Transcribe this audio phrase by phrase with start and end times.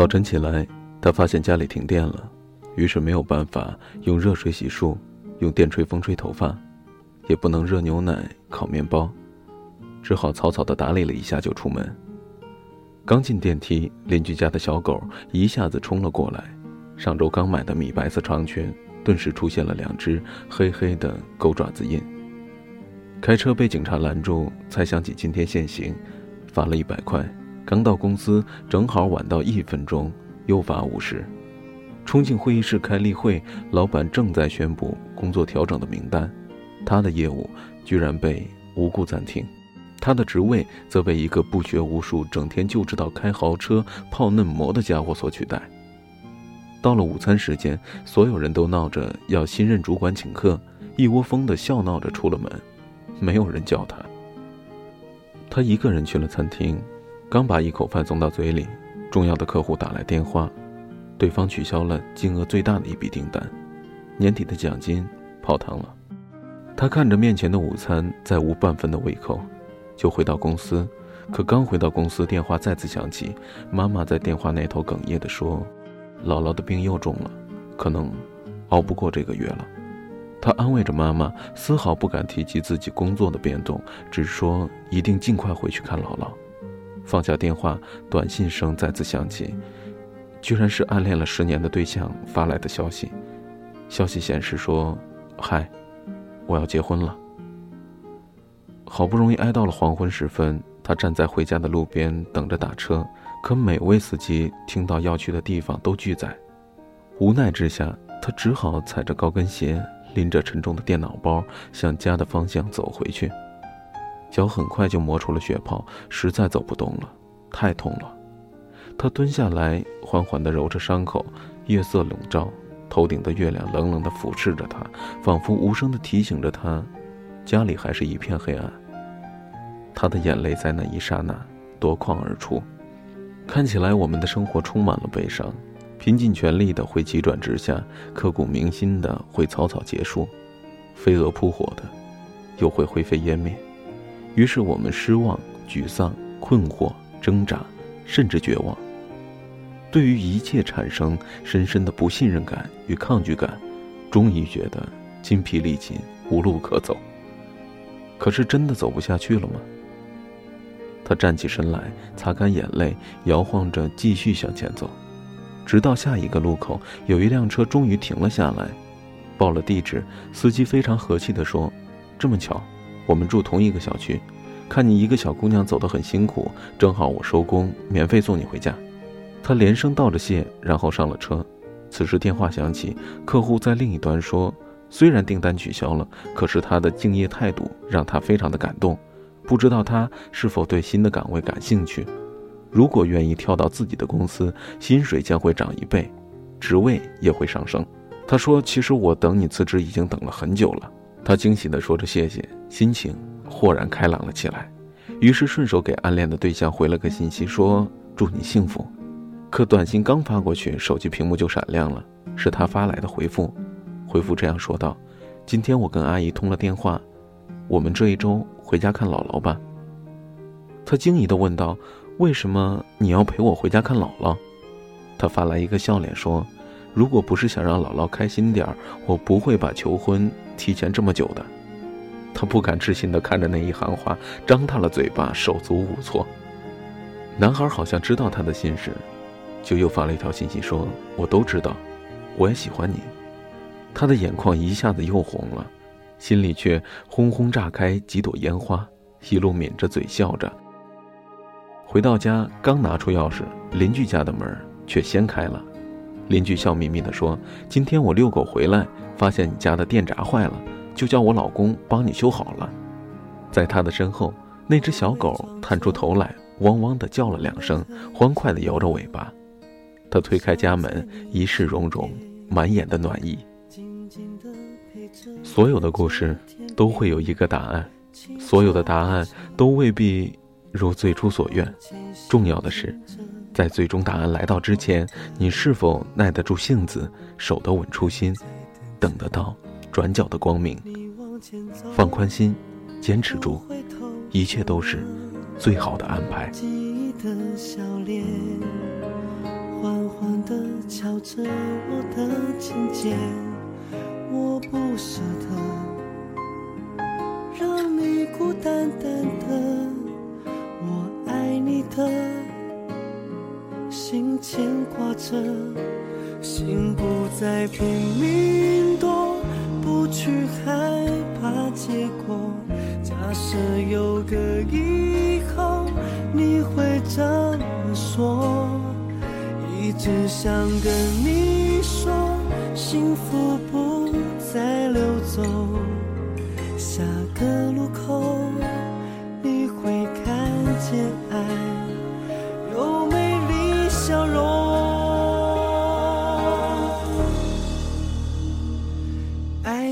[0.00, 0.66] 早晨起来，
[0.98, 2.32] 他发现家里停电了，
[2.74, 4.96] 于是没有办法用热水洗漱，
[5.40, 6.58] 用电吹风吹头发，
[7.28, 9.12] 也不能热牛奶、烤面包，
[10.02, 11.94] 只好草草的打理了一下就出门。
[13.04, 16.44] 刚进电梯，邻居家的小狗一下子冲了过来，
[16.96, 18.72] 上周刚买的米白色长裙，
[19.04, 22.02] 顿时出现了两只黑黑的狗爪子印。
[23.20, 25.94] 开车被警察拦住，才想起今天限行，
[26.50, 27.22] 罚了一百块。
[27.70, 30.10] 刚到公司，正好晚到一分钟，
[30.46, 31.24] 又罚五十。
[32.04, 36.28] 冲进会议室开例会，老板正在宣布工作调整的名单，
[36.84, 37.48] 他的业务
[37.84, 39.46] 居然被无故暂停，
[40.00, 45.62] 他的职位则被一个不学无术、整天就知道开豪车、泡嫩模的家伙所取代。
[46.82, 50.60] 到了午餐时间，所有人都闹着要新任主管请客，
[50.96, 52.50] 一窝蜂的笑闹着出了门，
[53.20, 53.96] 没有人叫他。
[55.48, 56.76] 他一个人去了餐厅。
[57.30, 58.66] 刚把一口饭送到嘴里，
[59.08, 60.50] 重要的客户打来电话，
[61.16, 63.40] 对方取消了金额最大的一笔订单，
[64.16, 65.08] 年底的奖金
[65.40, 65.94] 泡汤了。
[66.76, 69.40] 他看着面前的午餐，再无半分的胃口，
[69.96, 70.84] 就回到公司。
[71.30, 73.32] 可刚回到公司，电话再次响起，
[73.70, 75.64] 妈妈在电话那头哽咽地说
[76.26, 77.30] ：“姥姥的病又重了，
[77.76, 78.10] 可能
[78.70, 79.64] 熬不过这个月了。”
[80.42, 86.26] 他安慰着妈妈，丝毫不敢提及自己工作的变动，只说一定尽快回去看姥姥。
[87.10, 87.76] 放下电话，
[88.08, 89.52] 短信声再次响起，
[90.40, 93.10] 居然是暗恋了十年的对象发来的消息。
[93.88, 94.96] 消息显示说
[95.36, 95.68] ：“嗨，
[96.46, 97.18] 我要结婚了。”
[98.86, 103.04] 好不容易挨到了黄昏时分，他站在回家的路边等着打车，
[103.42, 106.32] 可每位司机听到要去的地方都拒载。
[107.18, 113.28] 无奈之下，他只好踩着高跟鞋，拎着沉重的电脑包，向家的方向走回去。
[114.30, 117.12] 脚很快就磨出了血泡，实在走不动了，
[117.50, 118.16] 太痛了。
[118.96, 121.24] 他蹲下来，缓缓地揉着伤口。
[121.66, 122.48] 夜色笼罩，
[122.88, 124.84] 头顶的月亮冷冷地俯视着他，
[125.22, 126.82] 仿佛无声地提醒着他，
[127.44, 128.72] 家里还是一片黑暗。
[129.94, 131.34] 他的眼泪在那一刹那
[131.78, 132.60] 夺眶而出。
[133.46, 135.52] 看起来我们的生活充满了悲伤，
[135.98, 137.82] 拼尽全力的会急转直下，
[138.12, 140.28] 刻骨铭心的会草草结束，
[140.94, 141.82] 飞蛾扑火的，
[142.58, 143.56] 又会灰飞烟灭。
[144.34, 145.38] 于是我们失望、
[145.68, 147.60] 沮丧、困惑、挣扎，
[148.06, 148.76] 甚至绝望。
[149.90, 153.58] 对于一切产生深深的不信任感与抗拒感，
[154.10, 154.86] 终于觉得
[155.20, 155.96] 筋疲力尽、
[156.30, 156.96] 无路可走。
[158.18, 159.54] 可是真的走不下去了吗？
[161.04, 164.88] 他站起身来，擦干眼泪，摇晃着继续向前走，
[165.66, 168.68] 直到下一个路口，有一辆车终于停了下来，
[169.36, 170.04] 报了地址。
[170.32, 171.72] 司机非常和气地说
[172.16, 172.62] ：“这么巧。”
[173.06, 174.20] 我们住同一个小区，
[174.68, 178.74] 看你一个小姑娘走得很辛苦，正好我收工，免费送你回家。
[179.42, 181.44] 他连声道着谢，然后上了车。
[181.90, 184.54] 此时电话响起，客户在另一端说
[184.88, 188.96] ：“虽然订单取消了，可是他的敬业态度让他非常的感动。
[189.44, 192.06] 不知道他是否对新的岗位感兴趣？
[192.70, 196.08] 如果愿意跳到自己的公司，薪水将会涨一倍，
[196.60, 197.84] 职位也会上升。”
[198.28, 200.88] 他说：“其实我等你辞职已经等了很久了。”
[201.24, 203.14] 他惊喜地说着谢谢，心情
[203.48, 204.70] 豁然开朗了起来，
[205.20, 207.86] 于是顺手给暗恋的对象回了个信息，说
[208.16, 208.86] 祝你幸福。
[209.50, 212.04] 可短信刚发过去，手机屏幕就闪亮了，
[212.36, 213.52] 是他发来的回复。
[214.06, 214.96] 回复这样说道
[215.46, 217.00] ：“今天我跟阿姨通了电话，
[217.68, 219.60] 我们这一周回家看姥姥吧。”
[220.86, 221.76] 他惊疑地问道
[222.18, 224.36] ：“为什么你要陪我回家看姥姥？”
[225.18, 226.44] 他发来一个笑脸说。
[226.92, 228.76] 如果不是想让姥姥开心点儿，
[229.06, 231.44] 我不会把求婚提前这么久的。
[232.34, 236.26] 他不敢置信地看着那一行话，张大了嘴巴，手足无措。
[237.36, 238.92] 男孩好像知道他的心事，
[239.62, 240.86] 就又发了一条信息说
[241.16, 241.76] ：“我都知道，
[242.36, 243.00] 我也喜欢你。”
[243.94, 245.66] 他的眼眶一下子又红了，
[246.18, 248.86] 心里却轰轰炸开几朵烟花，
[249.28, 250.50] 一路抿着嘴笑着。
[251.84, 253.42] 回到家，刚拿出钥匙，
[253.72, 254.56] 邻居家的门
[254.86, 255.62] 却先开了。
[256.30, 257.36] 邻居笑眯眯地说
[257.68, 258.86] ：“今天我遛狗回来，
[259.16, 260.52] 发现你家的电闸坏了，
[260.94, 262.70] 就叫我老公帮你修好了。”
[263.50, 264.32] 在他的身后，
[264.68, 267.84] 那只小狗探出头来，汪汪地叫了两声，
[268.14, 269.32] 欢快地摇着尾巴。
[270.08, 272.08] 他推开家门，一世融融，
[272.48, 273.36] 满眼的暖意。
[275.42, 276.36] 所有的故事
[276.76, 277.90] 都会有一个答案，
[278.38, 280.38] 所有的答案都未必
[280.70, 281.74] 如最初所愿。
[282.28, 282.96] 重要的是。
[283.52, 285.06] 在最终答案来到之前，
[285.38, 288.34] 你是否耐得住性子，守得稳初心，
[288.98, 289.54] 等得到
[289.90, 290.80] 转角的光明？
[291.94, 292.54] 放宽心，
[293.00, 293.62] 坚持住，
[294.30, 295.04] 一切都是
[295.58, 296.50] 最好的安排。
[300.88, 303.16] 敲着我的琴键，
[317.40, 317.82] 在拼
[318.20, 319.36] 命躲，
[319.80, 320.30] 不去
[320.62, 321.06] 害
[321.40, 322.52] 怕结果。
[323.02, 323.56] 假设
[323.90, 324.36] 有个
[324.70, 325.86] 以后，
[326.34, 327.22] 你会这
[327.56, 328.68] 么说。
[329.80, 330.52] 一直想
[330.82, 330.92] 跟
[331.24, 332.12] 你说，
[332.74, 333.89] 幸福不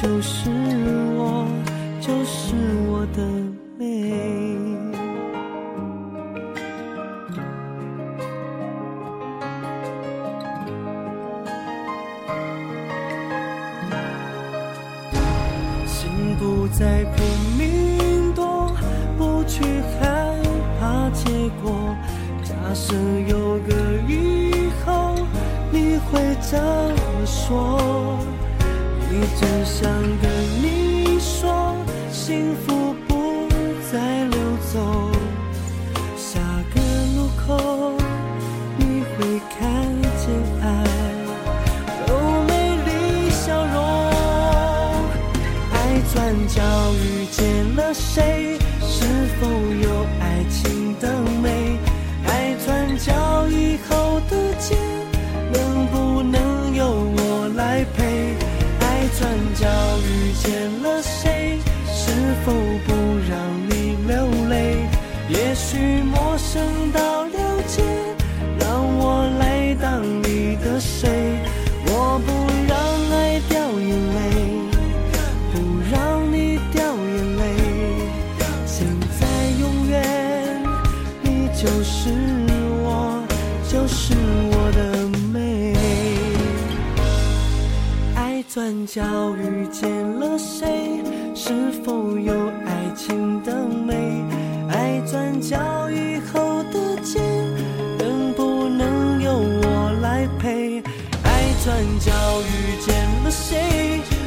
[0.00, 0.48] 就是
[1.16, 1.44] 我，
[2.00, 2.54] 就是
[2.86, 3.20] 我的
[3.76, 3.84] 美。
[15.84, 17.26] 心不再拼
[17.58, 18.70] 命躲，
[19.18, 19.64] 不去
[19.98, 20.36] 害
[20.78, 21.92] 怕结果。
[22.44, 22.94] 假设
[23.26, 23.74] 有个
[24.06, 25.16] 以后，
[25.72, 27.80] 你会怎么说？
[29.10, 29.90] 一直想
[30.20, 30.30] 跟
[30.62, 31.74] 你说，
[32.12, 32.77] 幸福
[66.58, 67.84] 生到了解，
[68.58, 71.08] 让我来当你的谁？
[71.86, 72.32] 我不
[72.66, 72.76] 让
[73.16, 74.18] 爱掉眼泪。
[75.52, 75.54] 不
[75.88, 75.96] 让
[76.32, 77.42] 你掉眼泪。
[78.66, 78.84] 现
[79.20, 79.22] 在
[79.60, 79.96] 永远，
[81.22, 82.10] 你就是
[82.82, 83.22] 我，
[83.68, 84.14] 就是
[84.50, 84.80] 我的
[85.32, 85.76] 美。
[88.16, 89.00] 爱转角
[89.36, 89.88] 遇见
[90.18, 91.00] 了谁？
[91.36, 92.32] 是否有
[92.66, 93.94] 爱情的美？
[94.70, 96.17] 爱转角遇
[101.68, 102.10] 转角
[102.40, 104.17] 遇见了谁